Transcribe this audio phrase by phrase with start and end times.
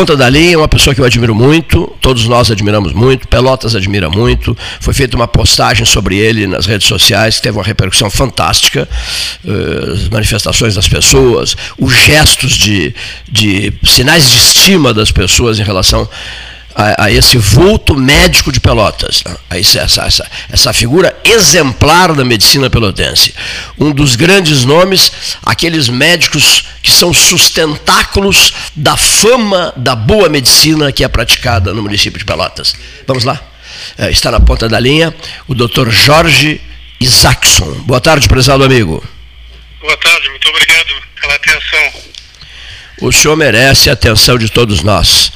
[0.00, 4.08] ponta da linha, uma pessoa que eu admiro muito, todos nós admiramos muito, Pelotas admira
[4.08, 4.56] muito.
[4.80, 8.88] Foi feita uma postagem sobre ele nas redes sociais, que teve uma repercussão fantástica.
[9.44, 12.94] Uh, as manifestações das pessoas, os gestos de,
[13.30, 16.08] de sinais de estima das pessoas em relação
[16.74, 19.36] a, a esse vulto médico de Pelotas, né?
[19.50, 23.34] a essa, essa, essa figura exemplar da medicina pelotense.
[23.78, 25.12] Um dos grandes nomes,
[25.42, 32.18] aqueles médicos que são sustentáculos da fama da boa medicina que é praticada no município
[32.18, 32.74] de Pelotas.
[33.06, 33.40] Vamos lá?
[33.98, 35.14] É, está na ponta da linha
[35.48, 35.90] o Dr.
[35.90, 36.60] Jorge
[37.00, 37.72] Isaacson.
[37.84, 39.02] Boa tarde, prezado amigo.
[39.80, 40.88] Boa tarde, muito obrigado
[41.20, 42.10] pela atenção.
[43.00, 45.32] O senhor merece a atenção de todos nós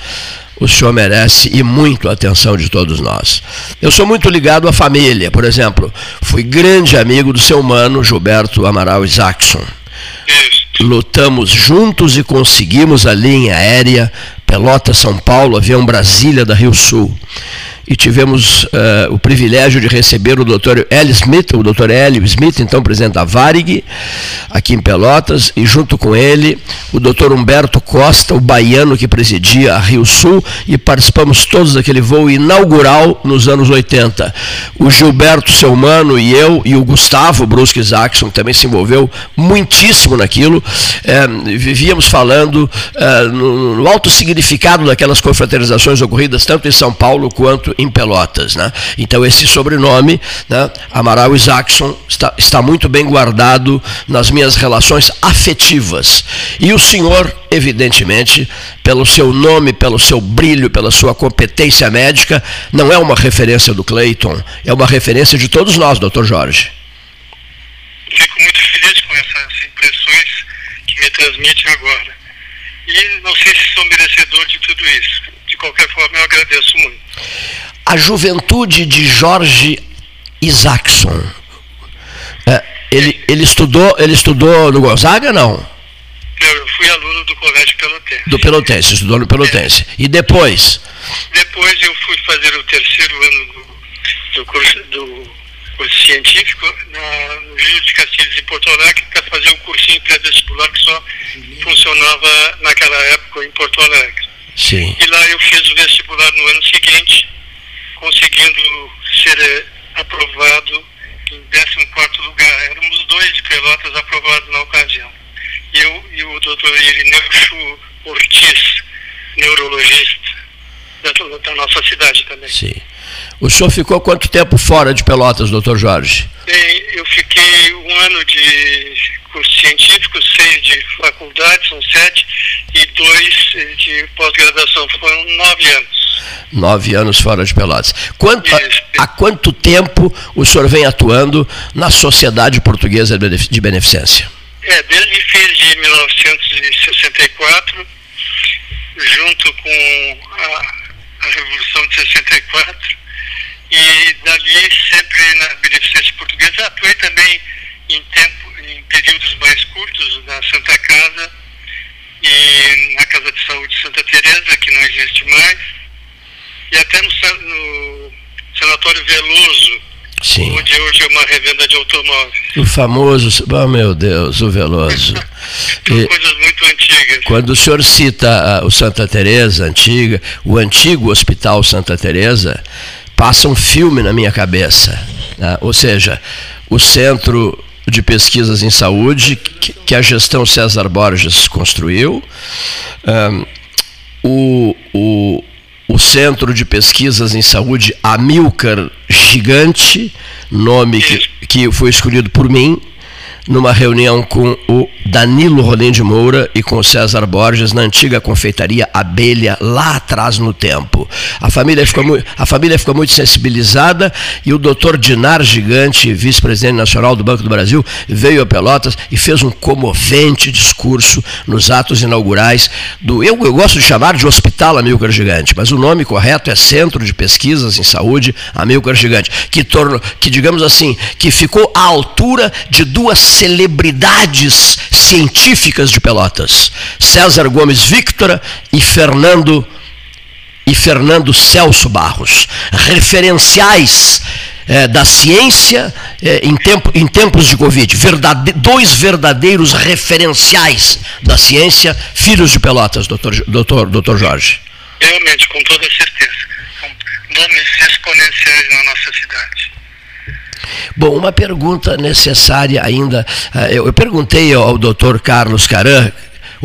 [0.61, 3.43] o senhor merece e muito a atenção de todos nós.
[3.81, 8.67] Eu sou muito ligado à família, por exemplo, fui grande amigo do seu mano Gilberto
[8.67, 9.63] Amaral Isaacson.
[10.81, 14.13] Lutamos juntos e conseguimos a linha aérea
[14.47, 17.17] Pelota-São Paulo, avião Brasília da Rio Sul
[17.87, 18.69] e tivemos uh,
[19.11, 20.85] o privilégio de receber o Dr.
[20.91, 21.11] L.
[21.11, 21.91] Smith, o Dr.
[21.91, 22.19] L.
[22.25, 23.85] Smith, então presidente da Varig,
[24.51, 26.59] aqui em Pelotas, e junto com ele
[26.93, 27.33] o Dr.
[27.33, 33.21] Humberto Costa, o baiano que presidia a Rio Sul, e participamos todos daquele voo inaugural
[33.25, 34.35] nos anos 80.
[34.79, 40.63] O Gilberto Selmano e eu, e o Gustavo Brusque Jackson, também se envolveu muitíssimo naquilo,
[41.05, 47.29] eh, vivíamos falando eh, no, no alto significado daquelas confraternizações ocorridas tanto em São Paulo
[47.29, 48.57] quanto em Pelotas.
[48.57, 48.73] Né?
[48.99, 56.25] Então, esse sobrenome, né, Amaral Isaacson, está, está muito bem guardado nas minhas relações afetivas.
[56.61, 58.49] E o senhor, evidentemente,
[58.83, 63.85] pelo seu nome, pelo seu brilho, pela sua competência médica, não é uma referência do
[63.85, 66.71] Clayton, é uma referência de todos nós, doutor Jorge.
[68.11, 70.45] Fico muito feliz com essas impressões
[70.87, 72.15] que me transmite agora.
[72.87, 75.23] E não sei se sou merecedor de tudo isso.
[75.47, 77.01] De qualquer forma, eu agradeço muito.
[77.87, 79.79] A juventude de Jorge
[80.41, 81.23] Isaacson.
[82.47, 85.75] É, ele, ele, estudou, ele estudou no Gonzaga, não?
[86.41, 88.23] Eu fui aluno do Colégio Pelotense.
[88.27, 89.83] Do Pelotense, estudou no Pelotense.
[89.83, 89.95] É.
[89.99, 90.81] E depois?
[91.33, 93.67] Depois eu fui fazer o terceiro ano do,
[94.35, 95.31] do, curso, do
[95.77, 100.69] curso científico na, no Júlio de Castilhos, em Porto Alegre, para fazer um cursinho pré-vestibular
[100.71, 101.05] que só
[101.63, 104.29] funcionava naquela época em Porto Alegre.
[104.57, 104.97] Sim.
[104.99, 107.29] E lá eu fiz o vestibular no ano seguinte,
[108.05, 108.91] conseguindo
[109.23, 110.85] ser eh, aprovado
[111.33, 112.63] em 14 lugar.
[112.71, 115.11] Éramos dois de Pelotas aprovados na ocasião.
[115.73, 118.83] Eu e o doutor Irineu Chu Ortiz,
[119.39, 120.35] neurologista
[121.03, 122.49] da, da, nossa cidade também.
[122.49, 122.75] Sim.
[123.41, 126.29] O senhor ficou quanto tempo fora de Pelotas, doutor Jorge?
[126.47, 128.95] Bem, eu fiquei um ano de
[129.33, 132.27] curso científico, seis de faculdade, são sete,
[132.75, 133.35] e dois
[133.79, 136.05] de pós-graduação, foram nove anos.
[136.53, 137.95] Nove anos fora de Pelotas.
[138.19, 138.61] Quanto, a,
[138.99, 144.31] há quanto tempo o senhor vem atuando na Sociedade Portuguesa de Beneficência?
[144.63, 147.87] É, desde fim de 1964,
[148.97, 150.63] junto com a,
[151.21, 152.97] a Revolução de 64,
[153.75, 157.41] e dali sempre na Beneficência Portuguesa atuei também
[157.91, 161.33] em tempo em períodos mais curtos na Santa Casa
[162.23, 165.59] e na Casa de Saúde Santa Teresa, que não existe mais,
[166.73, 168.13] e até no, no
[168.59, 169.81] Sanatório Veloso,
[170.23, 170.59] Sim.
[170.59, 172.43] onde hoje é uma revenda de automóveis.
[172.57, 175.15] O famoso, oh meu Deus, o Veloso.
[175.87, 177.25] E, coisas muito antigas.
[177.27, 182.65] Quando o senhor cita o Santa Teresa antiga, o antigo Hospital Santa Teresa,
[183.17, 184.99] passa um filme na minha cabeça.
[185.39, 185.57] Né?
[185.61, 186.21] Ou seja,
[186.69, 192.23] o centro de pesquisas em saúde que a gestão César Borges construiu,
[193.07, 193.45] um,
[194.23, 195.45] o, o,
[195.89, 200.15] o Centro de Pesquisas em Saúde Amilcar Gigante,
[200.51, 202.81] nome que, que foi escolhido por mim,
[203.49, 208.21] numa reunião com o Danilo Rolim de Moura e com o César Borges na antiga
[208.21, 211.09] confeitaria Abelha, lá atrás no tempo.
[211.41, 214.13] A família ficou, muito, a família ficou muito sensibilizada
[214.45, 219.17] e o doutor Dinar Gigante, vice-presidente nacional do Banco do Brasil, veio a Pelotas e
[219.17, 222.71] fez um comovente discurso nos atos inaugurais
[223.01, 223.23] do.
[223.23, 227.05] Eu, eu gosto de chamar de Hospital Amilcar Gigante, mas o nome correto é Centro
[227.05, 232.51] de Pesquisas em Saúde Amilcar Gigante, que, torno, que digamos assim, que ficou à altura
[232.71, 238.41] de duas celebridades científicas de Pelotas, César Gomes Victora
[238.73, 239.67] e Fernando
[240.67, 244.23] e Fernando Celso Barros, referenciais
[244.67, 245.93] é, da ciência
[246.23, 247.95] é, em, tempo, em tempos de Covid.
[247.97, 254.61] Verdade, dois verdadeiros referenciais da ciência, filhos de Pelotas, doutor, doutor, doutor Jorge.
[255.01, 256.33] Realmente, com toda certeza.
[256.81, 256.89] São
[257.37, 259.74] nomes exponenciais na nossa cidade.
[260.97, 263.27] Bom, uma pergunta necessária ainda.
[263.55, 266.11] É, eu perguntei ao doutor Carlos Caran,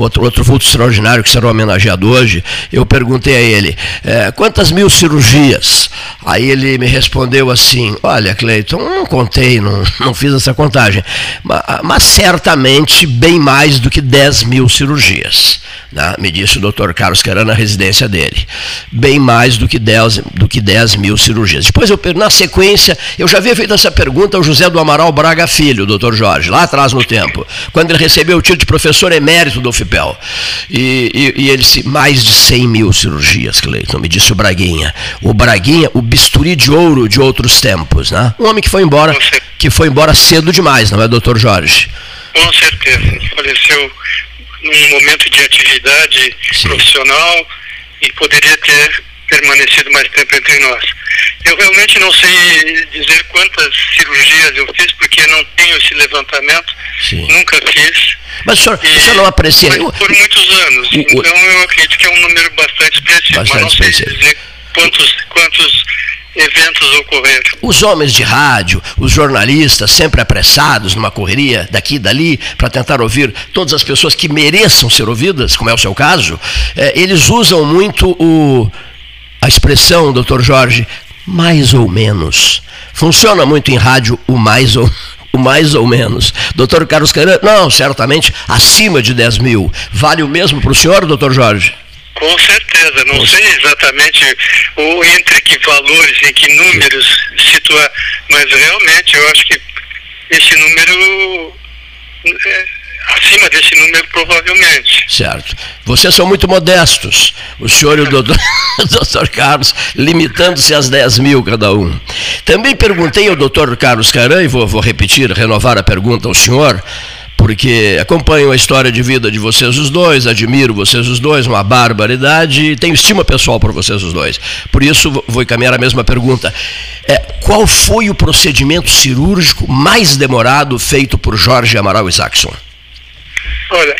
[0.01, 4.89] outro, outro vulto extraordinário que será homenageado hoje, eu perguntei a ele, é, quantas mil
[4.89, 5.89] cirurgias?
[6.25, 11.03] Aí ele me respondeu assim, olha Cleiton, não contei, não, não fiz essa contagem,
[11.43, 15.59] mas, mas certamente bem mais do que 10 mil cirurgias,
[15.91, 16.15] né?
[16.17, 18.47] me disse o doutor Carlos Caran na residência dele,
[18.91, 21.65] bem mais do que 10, do que 10 mil cirurgias.
[21.65, 25.47] Depois, eu, na sequência, eu já havia feito essa pergunta ao José do Amaral Braga
[25.47, 29.59] Filho, doutor Jorge, lá atrás no tempo, quando ele recebeu o título de professor emérito
[29.59, 30.17] do FIP Cipel.
[30.69, 34.93] E, e, e ele disse, mais de 100 mil cirurgias, Cleiton, me disse o Braguinha.
[35.21, 38.33] O Braguinha, o bisturi de ouro de outros tempos, né?
[38.39, 39.17] Um homem que foi embora,
[39.57, 41.89] que foi embora cedo demais, não é, doutor Jorge?
[42.33, 43.19] Com certeza.
[43.35, 43.91] Faleceu
[44.61, 46.67] num momento de atividade Sim.
[46.67, 47.47] profissional
[48.01, 50.83] e poderia ter permanecido mais tempo entre nós.
[51.45, 57.27] Eu realmente não sei dizer quantas cirurgias eu fiz, porque não tenho esse levantamento, Sim.
[57.27, 58.17] nunca fiz.
[58.45, 59.69] Mas o senhor, e, o senhor não aprecia.
[59.71, 60.91] Por muitos anos.
[60.91, 64.17] O, então eu acredito que é um número bastante expressivo, bastante mas não sei expressivo.
[64.17, 64.37] dizer
[64.73, 65.83] quantos, quantos
[66.35, 67.51] eventos ocorreram.
[67.61, 73.01] Os homens de rádio, os jornalistas, sempre apressados numa correria daqui e dali, para tentar
[73.01, 76.39] ouvir todas as pessoas que mereçam ser ouvidas, como é o seu caso,
[76.75, 78.71] é, eles usam muito o,
[79.49, 80.87] expressão, doutor Jorge,
[81.25, 82.61] mais ou menos.
[82.93, 84.89] Funciona muito em rádio o mais ou
[85.33, 86.33] o mais ou menos.
[86.55, 89.71] Doutor Carlos Caran, não, certamente acima de 10 mil.
[89.91, 91.75] Vale o mesmo para o senhor, doutor Jorge?
[92.15, 94.37] Com certeza, não sei exatamente
[94.75, 97.91] o, entre que valores, em que números situar,
[98.29, 99.61] mas realmente eu acho que
[100.31, 101.53] esse número
[102.25, 102.65] é,
[103.19, 105.05] acima desse número, provavelmente.
[105.07, 105.55] Certo.
[105.85, 108.37] Vocês são muito modestos, o senhor e o doutor,
[108.89, 111.99] doutor Carlos, limitando-se às 10 mil cada um.
[112.45, 116.81] Também perguntei ao doutor Carlos Caran, e vou, vou repetir, renovar a pergunta ao senhor,
[117.37, 121.63] porque acompanho a história de vida de vocês os dois, admiro vocês os dois, uma
[121.63, 124.39] barbaridade, e tenho estima pessoal por vocês os dois.
[124.71, 126.53] Por isso, vou encaminhar a mesma pergunta.
[127.07, 132.53] É, qual foi o procedimento cirúrgico mais demorado feito por Jorge Amaral Isaacson?
[133.71, 133.95] Olha,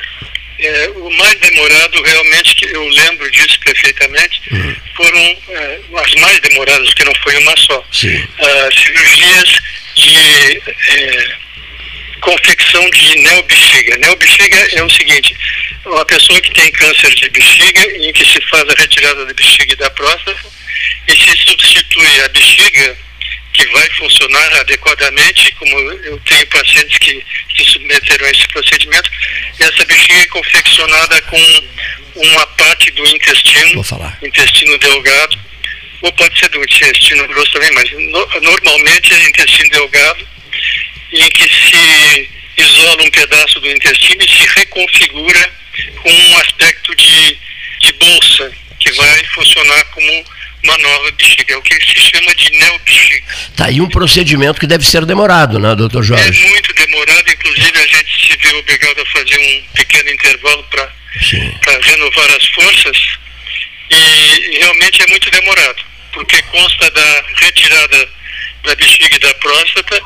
[0.60, 4.76] é, o mais demorado, realmente, que eu lembro disso perfeitamente, uhum.
[4.96, 7.80] foram é, as mais demoradas, que não foi uma só.
[7.80, 9.50] Uh, cirurgias
[9.96, 11.36] de é,
[12.22, 13.98] confecção de neobexiga.
[13.98, 15.36] Neobexiga é o seguinte,
[15.86, 19.74] uma pessoa que tem câncer de bexiga, em que se faz a retirada da bexiga
[19.74, 20.46] e da próstata,
[21.08, 22.98] e se substitui a bexiga
[23.54, 27.24] que vai funcionar adequadamente, como eu tenho pacientes que
[27.56, 29.12] se submeteram a esse procedimento,
[29.60, 31.38] essa bexiga é confeccionada com
[32.16, 33.84] uma parte do intestino,
[34.22, 35.38] intestino delgado,
[36.02, 40.28] ou pode ser do intestino grosso também, mas no, normalmente é intestino delgado,
[41.12, 45.52] em que se isola um pedaço do intestino e se reconfigura
[46.02, 47.38] com um aspecto de,
[47.80, 50.26] de bolsa, que vai funcionar como uma
[50.78, 53.24] nova bexiga, é o que se chama de neobexiga.
[53.56, 56.46] Tá aí um procedimento que deve ser demorado, né, doutor Jorge?
[56.46, 60.90] É muito demorado, inclusive a gente se vê obrigado a fazer um pequeno intervalo para
[61.82, 62.98] renovar as forças,
[63.90, 65.84] e realmente é muito demorado,
[66.14, 68.10] porque consta da retirada
[68.64, 70.02] da bexiga e da próstata,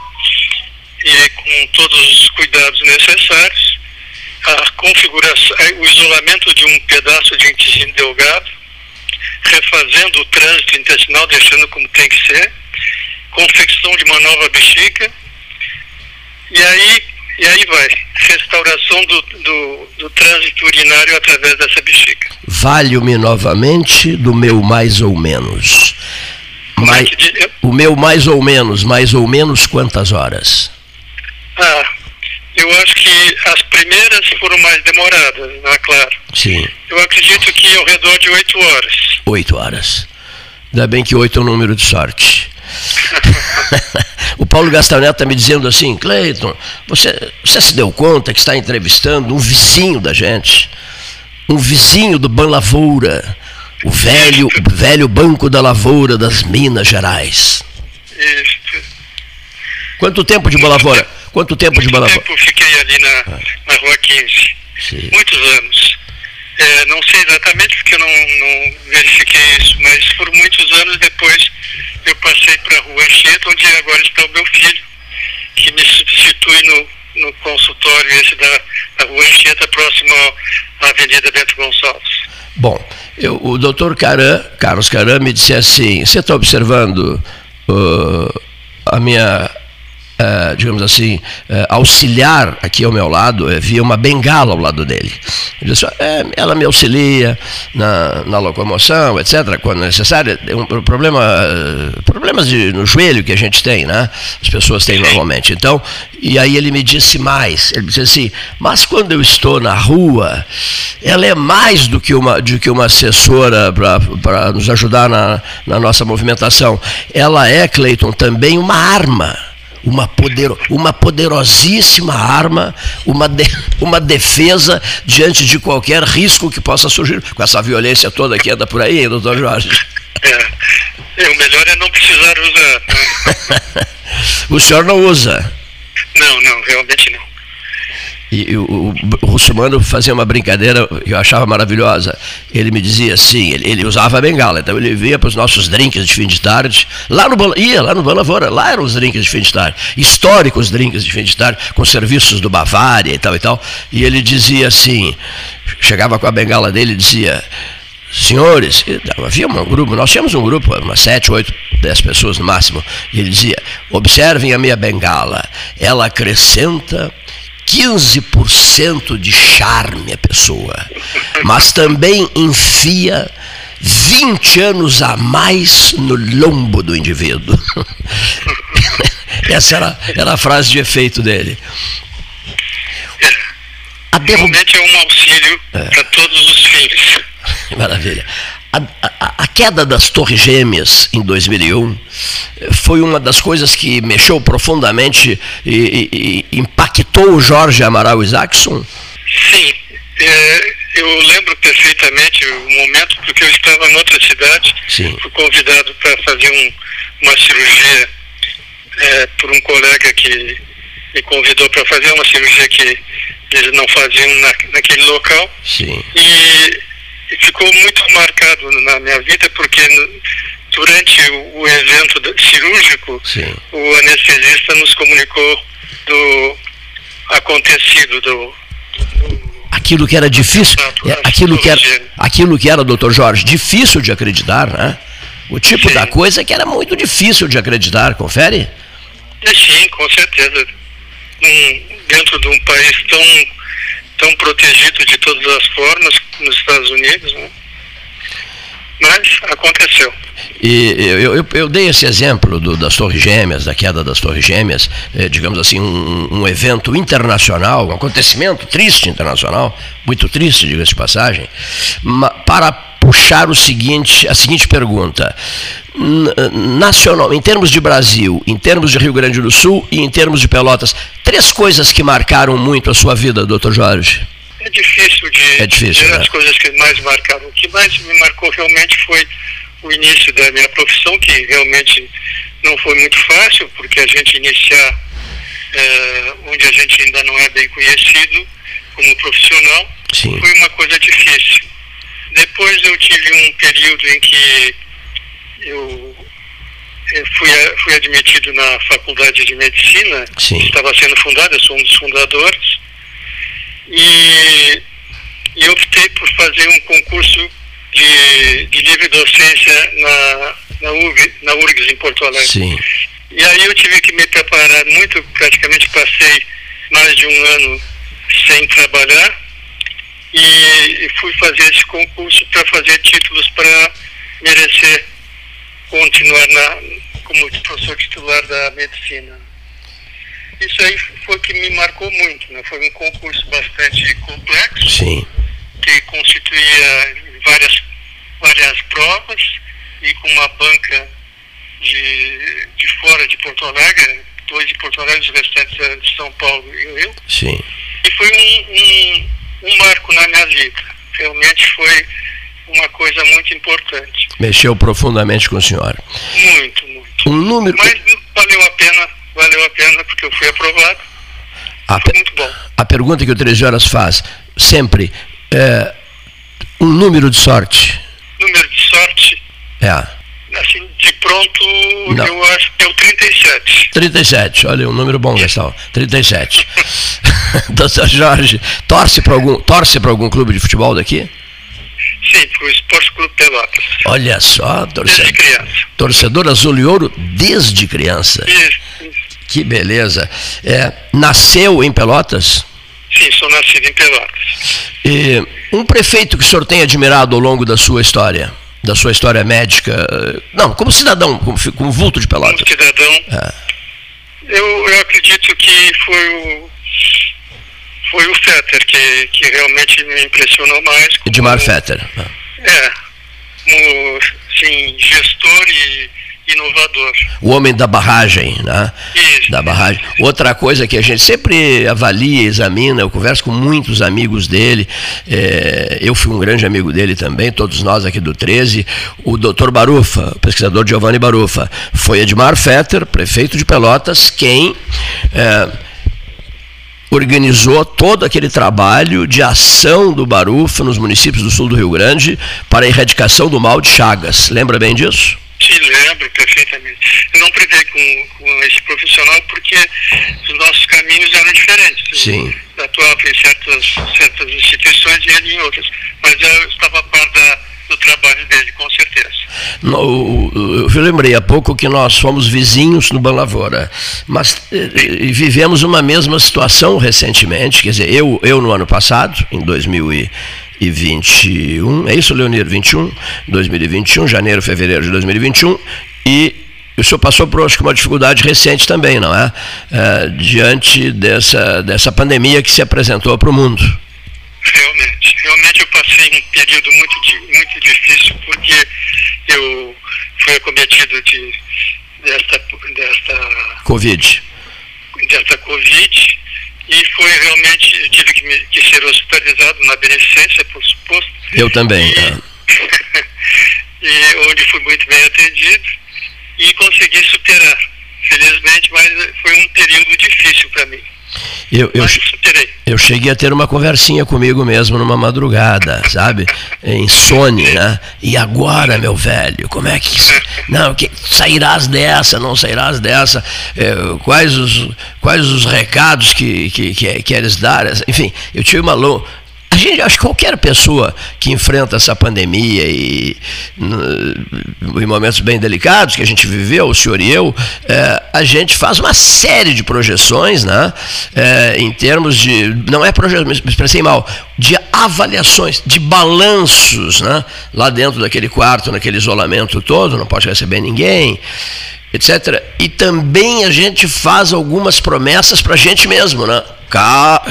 [1.06, 3.80] e com todos os cuidados necessários,
[4.46, 8.52] a configuração, o isolamento de um pedaço de intestino delgado,
[9.44, 12.52] refazendo o trânsito intestinal, deixando como tem que ser,
[13.32, 15.12] confecção de uma nova bexiga,
[16.52, 17.04] e aí,
[17.40, 22.30] e aí vai, restauração do, do, do trânsito urinário através dessa bexiga.
[22.48, 25.96] Valho-me novamente do meu mais ou menos.
[26.78, 27.10] Mais,
[27.62, 30.72] o meu mais ou menos, mais ou menos quantas horas?
[31.58, 31.86] Ah,
[32.56, 36.10] eu acho que as primeiras foram mais demoradas, é claro.
[36.34, 36.68] Sim.
[36.90, 38.96] Eu acredito que ao redor de oito horas.
[39.26, 40.08] Oito horas.
[40.72, 42.50] Ainda bem que oito é um número de sorte.
[44.38, 46.56] o Paulo Gastaneto está me dizendo assim, Cleiton,
[46.88, 50.70] você, você se deu conta que está entrevistando um vizinho da gente,
[51.50, 53.36] um vizinho do Ban Lavoura,
[53.84, 57.64] o velho, o velho Banco da Lavoura das Minas Gerais.
[58.18, 58.84] Isso.
[60.00, 61.08] Quanto tempo de Ban Lavoura?
[61.34, 62.14] Quanto tempo Muito de Lavoura?
[62.14, 63.40] tempo fiquei ali na, ah.
[63.66, 64.56] na Rua 15.
[64.80, 65.10] Sim.
[65.12, 65.98] Muitos anos.
[66.60, 71.52] É, não sei exatamente porque eu não, não verifiquei isso, mas por muitos anos depois
[72.06, 74.84] eu passei para a rua Anchieta, onde agora está o meu filho,
[75.56, 76.88] que me substitui no,
[77.26, 78.62] no consultório esse da,
[79.00, 80.14] da rua Anchieta, próximo
[80.82, 82.24] à Avenida Bento Gonçalves.
[82.56, 87.20] Bom, eu, o doutor Caran, Carlos Caran, me disse assim: você está observando
[87.68, 88.42] uh,
[88.86, 89.50] a minha
[90.14, 91.16] Uh, digamos assim,
[91.50, 95.12] uh, auxiliar aqui ao meu lado, uh, via uma bengala ao lado dele.
[95.60, 97.38] Ele disse, é, ela me auxilia
[97.74, 100.38] na, na locomoção, etc., quando necessário.
[100.46, 101.20] É um problema,
[102.06, 104.08] problemas de, no joelho que a gente tem, né?
[104.40, 105.52] As pessoas têm normalmente.
[105.52, 105.82] Então,
[106.22, 110.46] e aí ele me disse mais, ele disse assim, mas quando eu estou na rua,
[111.02, 113.74] ela é mais do que uma, do que uma assessora
[114.22, 116.80] para nos ajudar na, na nossa movimentação.
[117.14, 119.53] Ela é, Cleiton, também uma arma
[119.84, 122.74] uma, poder, uma poderosíssima arma,
[123.06, 123.44] uma, de,
[123.82, 128.66] uma defesa diante de qualquer risco que possa surgir com essa violência toda que anda
[128.66, 129.70] por aí, hein, doutor Jorge?
[130.22, 132.82] É, o melhor é não precisar usar.
[133.76, 133.88] Né?
[134.50, 135.54] o senhor não usa?
[136.16, 137.33] Não, não, realmente não.
[138.34, 142.18] E, o, o, o Russumano fazia uma brincadeira que eu achava maravilhosa.
[142.52, 145.68] Ele me dizia assim, ele, ele usava a bengala, então ele via para os nossos
[145.68, 149.24] drinks de fim de tarde, lá no ia lá no Balavora, lá eram os drinks
[149.24, 153.18] de fim de tarde, históricos drinks de fim de tarde, com serviços do Bavária e
[153.20, 153.62] tal e tal,
[153.92, 155.16] e ele dizia assim,
[155.80, 157.44] chegava com a bengala dele e dizia,
[158.12, 158.84] senhores,
[159.24, 163.20] havia um grupo, nós tínhamos um grupo, umas sete, oito, dez pessoas no máximo, e
[163.20, 163.58] ele dizia,
[163.92, 165.44] observem a minha bengala,
[165.80, 167.14] ela acrescenta
[167.74, 170.76] 15% de charme a pessoa,
[171.44, 173.30] mas também enfia
[173.82, 177.58] 20 anos a mais no lombo do indivíduo.
[179.50, 181.58] Essa era, era a frase de efeito dele.
[184.12, 184.52] A derrub...
[184.52, 185.84] Realmente é um auxílio é.
[185.86, 187.24] para todos os fins.
[187.76, 188.26] Maravilha.
[188.74, 191.96] A, a, a, queda das Torres Gêmeas em 2001
[192.72, 195.76] foi uma das coisas que mexeu profundamente e,
[196.12, 198.84] e, e impactou o Jorge Amaral Isaacson?
[199.52, 199.74] Sim,
[200.20, 205.16] é, eu lembro perfeitamente o momento, porque eu estava em outra cidade, Sim.
[205.22, 208.10] fui convidado para fazer um, uma cirurgia
[208.98, 210.58] é, por um colega que
[211.14, 213.00] me convidou para fazer uma cirurgia que
[213.52, 215.56] eles não faziam na, naquele local.
[215.64, 216.04] Sim.
[216.16, 216.93] E
[217.40, 219.82] ficou muito marcado na minha vida porque
[220.72, 223.56] durante o, evento cirúrgico Sim.
[223.72, 225.64] o anestesista nos comunicou
[226.06, 226.58] do
[227.30, 228.54] acontecido do,
[229.20, 230.76] do aquilo que era difícil
[231.06, 231.82] é, aquilo que era
[232.18, 234.98] aquilo que era doutor Jorge difícil de acreditar né
[235.50, 235.94] o tipo sim.
[235.94, 238.68] da coisa que era muito difícil de acreditar confere
[239.42, 240.68] é, sim com certeza
[241.44, 243.20] um, dentro de um país tão
[244.24, 247.50] tão protegido de todas as formas nos Estados Unidos, né?
[249.02, 250.14] mas aconteceu.
[250.62, 254.46] E eu, eu, eu, dei esse exemplo do, das Torres Gêmeas, da queda das Torres
[254.46, 260.90] Gêmeas, eh, digamos assim, um, um, evento internacional, um acontecimento triste internacional, muito triste, diga-se
[260.90, 261.50] de passagem,
[262.46, 265.36] para puxar o seguinte, a seguinte pergunta.
[266.52, 270.42] Nacional, em termos de Brasil, em termos de Rio Grande do Sul e em termos
[270.42, 274.26] de Pelotas, três coisas que marcaram muito a sua vida, doutor Jorge.
[274.60, 276.18] É difícil de é difícil, dizer né?
[276.18, 277.48] as coisas que mais marcaram.
[277.48, 279.28] O que mais me marcou realmente foi
[279.84, 282.10] o início da minha profissão, que realmente
[282.64, 285.00] não foi muito fácil, porque a gente iniciar
[285.74, 288.48] é, onde a gente ainda não é bem conhecido
[288.96, 290.40] como profissional, Sim.
[290.40, 291.68] foi uma coisa difícil.
[292.32, 294.76] Depois eu tive um período em que
[295.66, 296.16] eu,
[297.14, 297.50] eu fui,
[297.84, 300.60] fui admitido na faculdade de medicina, Sim.
[300.60, 302.80] que estava sendo fundada, eu sou um dos fundadores,
[303.88, 304.82] e,
[305.56, 307.50] e optei por fazer um concurso
[307.94, 312.48] de, de livre docência na, na, URG, na URGS em Porto Alegre.
[312.48, 312.80] Sim.
[313.32, 316.42] E aí eu tive que me preparar muito, praticamente passei
[316.92, 317.82] mais de um ano
[318.48, 319.44] sem trabalhar,
[320.34, 323.92] e, fui fazer esse concurso para fazer títulos para
[324.42, 325.06] merecer
[325.90, 329.40] continuar na, como professor titular da medicina.
[330.60, 332.62] Isso aí foi o que me marcou muito, né?
[332.64, 335.28] Foi um concurso bastante complexo, Sim.
[335.82, 337.84] que constituía várias,
[338.40, 339.42] várias provas
[340.02, 341.10] e com uma banca
[341.82, 346.74] de, de fora de Porto Alegre, dois de Porto Alegre, os restantes de São Paulo
[346.74, 347.16] e Rio.
[347.28, 347.64] Sim.
[348.06, 349.30] E foi um, um
[349.64, 350.84] um marco na minha vida.
[351.14, 352.08] Realmente foi
[352.68, 354.23] uma coisa muito importante.
[354.40, 355.98] Mexeu profundamente com o senhor.
[356.36, 357.30] Muito, muito.
[357.30, 357.78] Um número.
[357.78, 357.94] Mas
[358.36, 361.00] valeu a pena, valeu a pena porque eu fui aprovado.
[361.88, 362.50] A foi muito bom.
[362.78, 364.24] A pergunta que o 13 horas faz
[364.58, 365.12] sempre
[365.52, 365.94] é
[366.80, 368.00] um número de sorte.
[368.40, 369.42] Número de sorte.
[369.82, 369.90] É.
[370.60, 372.26] Assim, de confronto, Não.
[372.26, 373.90] eu acho que é o 37.
[373.92, 375.74] 37, olha, um número bom, Gastão.
[375.92, 376.68] 37.
[377.70, 381.30] Doutor Jorge, torce para algum, torce algum clube de futebol daqui?
[382.34, 383.84] Sim, para o Esporte Clube Pelotas.
[384.06, 385.32] Olha só, torcedor.
[385.32, 385.88] Desde criança.
[385.96, 388.44] Torcedor azul e ouro desde criança.
[388.48, 388.80] Isso.
[389.48, 390.28] Que beleza.
[390.64, 392.66] É, nasceu em Pelotas?
[393.16, 394.90] Sim, sou nascido em Pelotas.
[395.06, 398.52] E um prefeito que o senhor tem admirado ao longo da sua história?
[398.84, 400.08] Da sua história médica?
[400.54, 402.64] Não, como cidadão, como, como vulto de Pelotas.
[402.64, 403.54] Como cidadão, é.
[404.58, 406.70] eu, eu acredito que foi o,
[408.14, 411.18] foi o Fetter que, que realmente me impressionou mais.
[411.18, 412.00] Como, Edmar Fetter.
[412.60, 412.92] É,
[413.66, 414.20] como
[414.60, 416.10] sim, gestor e
[416.48, 417.12] inovador.
[417.42, 418.92] O homem da barragem, né?
[419.16, 419.50] Isso.
[419.50, 420.00] Da barragem.
[420.20, 424.88] Outra coisa que a gente sempre avalia, examina, eu converso com muitos amigos dele,
[425.28, 428.86] é, eu fui um grande amigo dele também, todos nós aqui do 13,
[429.24, 434.76] o doutor Barufa, o pesquisador Giovanni Barufa, foi Edmar Fetter, prefeito de Pelotas, quem...
[435.34, 435.93] É,
[437.16, 442.38] organizou todo aquele trabalho de ação do Barufa nos municípios do sul do Rio Grande
[442.70, 444.50] para a erradicação do mal de Chagas.
[444.50, 445.38] Lembra bem disso?
[445.60, 447.30] Te lembro perfeitamente.
[447.34, 449.78] Eu não privei com, com esse profissional porque
[450.50, 452.20] os nossos caminhos eram diferentes.
[452.20, 452.54] Sim.
[452.78, 455.90] Eu atuava em certas, certas instituições e ele em outras.
[456.22, 457.60] Mas eu estava a par da,
[457.90, 459.30] do trabalho dele, com certeza.
[459.82, 463.92] No, eu lembrei há pouco que nós fomos vizinhos no Banlavora,
[464.28, 467.84] mas e, e vivemos uma mesma situação recentemente.
[467.84, 470.30] Quer dizer, eu, eu no ano passado, em 2000 e
[470.80, 472.68] 2021, é isso, Leonir?
[472.68, 473.12] 21,
[473.48, 475.78] 2021, janeiro, fevereiro de 2021,
[476.26, 476.56] e
[476.98, 479.52] o senhor passou por acho uma dificuldade recente também, não é?
[479.92, 483.82] é diante dessa, dessa pandemia que se apresentou para o mundo.
[485.84, 488.88] Eu passei um período muito, muito difícil porque
[489.50, 489.96] eu
[490.40, 491.54] fui acometido de,
[492.24, 492.58] desta,
[492.96, 494.44] desta Covid.
[495.28, 496.40] Desta Covid
[496.88, 501.32] e foi realmente, eu tive que, me, que ser hospitalizado na beneficência, por suposto.
[501.52, 502.08] Eu também.
[502.08, 502.38] E, é.
[504.08, 505.90] e onde fui muito bem atendido
[506.60, 507.78] e consegui superar.
[508.22, 509.10] Felizmente, mas
[509.42, 511.04] foi um período difícil para mim.
[511.72, 512.06] Eu, eu,
[512.86, 516.46] eu, cheguei a ter uma conversinha comigo mesmo numa madrugada, sabe?
[516.84, 518.00] Em Sony, né?
[518.22, 520.16] E agora, meu velho, como é que.
[520.70, 523.44] Não, que, sairás dessa, não sairás dessa?
[523.76, 527.88] É, quais, os, quais os recados que, que, que queres dar?
[528.08, 528.96] Enfim, eu tive uma,
[529.74, 533.36] a gente, acho que qualquer pessoa que enfrenta essa pandemia e
[535.02, 537.56] em momentos bem delicados que a gente viveu, o senhor e eu,
[537.90, 540.94] é, a gente faz uma série de projeções, né?
[541.36, 544.28] É, em termos de, não é projeção, me expressei mal,
[544.60, 547.44] de avaliações, de balanços, né?
[547.74, 551.40] Lá dentro daquele quarto, naquele isolamento todo, não pode receber ninguém
[552.14, 552.62] etc.
[552.78, 556.62] E também a gente faz algumas promessas para a gente mesmo, né?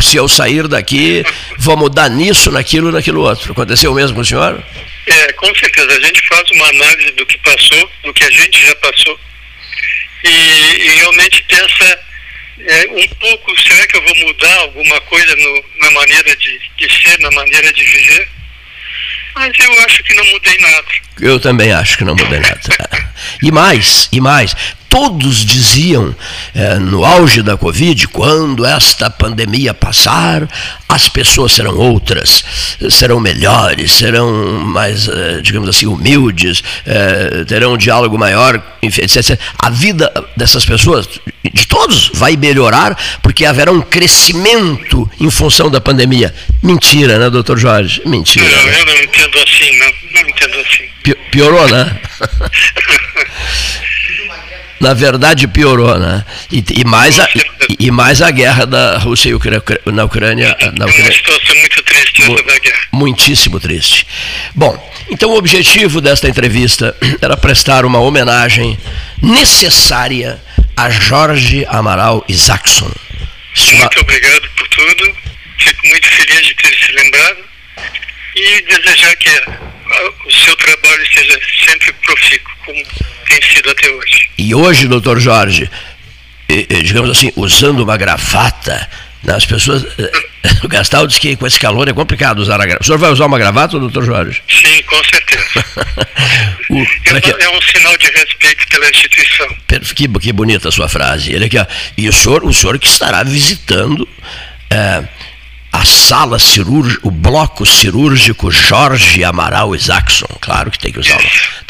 [0.00, 1.24] Se eu sair daqui,
[1.58, 3.52] vou mudar nisso, naquilo, naquilo outro.
[3.52, 4.62] Aconteceu o mesmo com o senhor?
[5.06, 5.92] É, com certeza.
[5.92, 9.18] A gente faz uma análise do que passou, do que a gente já passou,
[10.24, 11.98] e, e realmente pensa
[12.60, 17.00] é, um pouco, será que eu vou mudar alguma coisa no, na maneira de, de
[17.00, 18.28] ser, na maneira de viver?
[19.34, 20.86] Mas eu acho que não mudei nada.
[21.20, 22.60] Eu também acho que não mudei nada.
[23.42, 24.54] e mais, e mais,
[24.92, 26.14] todos diziam
[26.54, 30.46] é, no auge da Covid, quando esta pandemia passar,
[30.86, 32.44] as pessoas serão outras,
[32.90, 39.40] serão melhores, serão mais, é, digamos assim, humildes, é, terão um diálogo maior, enfim, etc.
[39.58, 41.08] A vida dessas pessoas,
[41.42, 46.34] de todos, vai melhorar porque haverá um crescimento em função da pandemia.
[46.62, 48.02] Mentira, né, doutor Jorge?
[48.04, 48.44] Mentira.
[48.44, 51.16] Não, eu não entendo assim, não, não entendo assim.
[51.30, 51.98] Piorou, né?
[54.82, 56.24] na verdade piorou, né?
[56.50, 57.28] E, e mais, a,
[57.68, 60.56] e, e, mais a guerra da Rússia e Ucrânia, na Ucrânia.
[60.76, 61.02] Na Ucrânia.
[61.02, 62.80] É uma situação muito triste essa da guerra.
[62.90, 64.04] Muitíssimo triste.
[64.56, 64.76] Bom,
[65.08, 68.76] então o objetivo desta entrevista era prestar uma homenagem
[69.22, 70.42] necessária
[70.76, 72.90] a Jorge Amaral Isaacson.
[73.70, 75.14] Muito obrigado por tudo.
[75.58, 77.51] Fico muito feliz de ter se lembrado
[78.34, 79.28] e desejar que
[80.26, 82.82] o seu trabalho seja sempre profícuo, como
[83.28, 84.30] tem sido até hoje.
[84.38, 85.70] E hoje, doutor Jorge,
[86.84, 88.88] digamos assim, usando uma gravata,
[89.22, 89.84] né, as pessoas.
[90.64, 92.82] O Gastal diz que com esse calor é complicado usar a gravata.
[92.82, 94.42] O senhor vai usar uma gravata, doutor Jorge?
[94.48, 95.64] Sim, com certeza.
[96.70, 99.48] o, é, é, um sinal de respeito pela instituição.
[99.94, 101.32] Que, que bonita a sua frase.
[101.32, 101.66] Ele aqui, ó,
[101.96, 104.08] e o senhor, o senhor que estará visitando.
[104.70, 105.04] É,
[105.72, 110.26] a sala cirúrgica, o bloco cirúrgico Jorge Amaral Isaacson.
[110.40, 111.20] Claro que tem que usar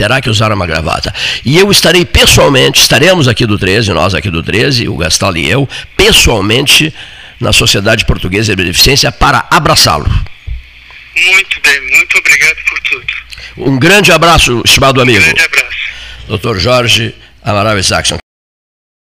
[0.02, 1.14] terá que usar uma gravata.
[1.44, 5.48] E eu estarei pessoalmente, estaremos aqui do 13, nós aqui do 13, o Gastal e
[5.48, 6.92] eu, pessoalmente
[7.40, 10.04] na Sociedade Portuguesa de Beneficência para abraçá-lo.
[10.04, 13.06] Muito bem, muito obrigado por tudo.
[13.58, 15.20] Um grande abraço, estimado amigo.
[15.20, 15.72] Um grande abraço.
[16.28, 16.58] Dr.
[16.58, 18.21] Jorge Amaral Saxon.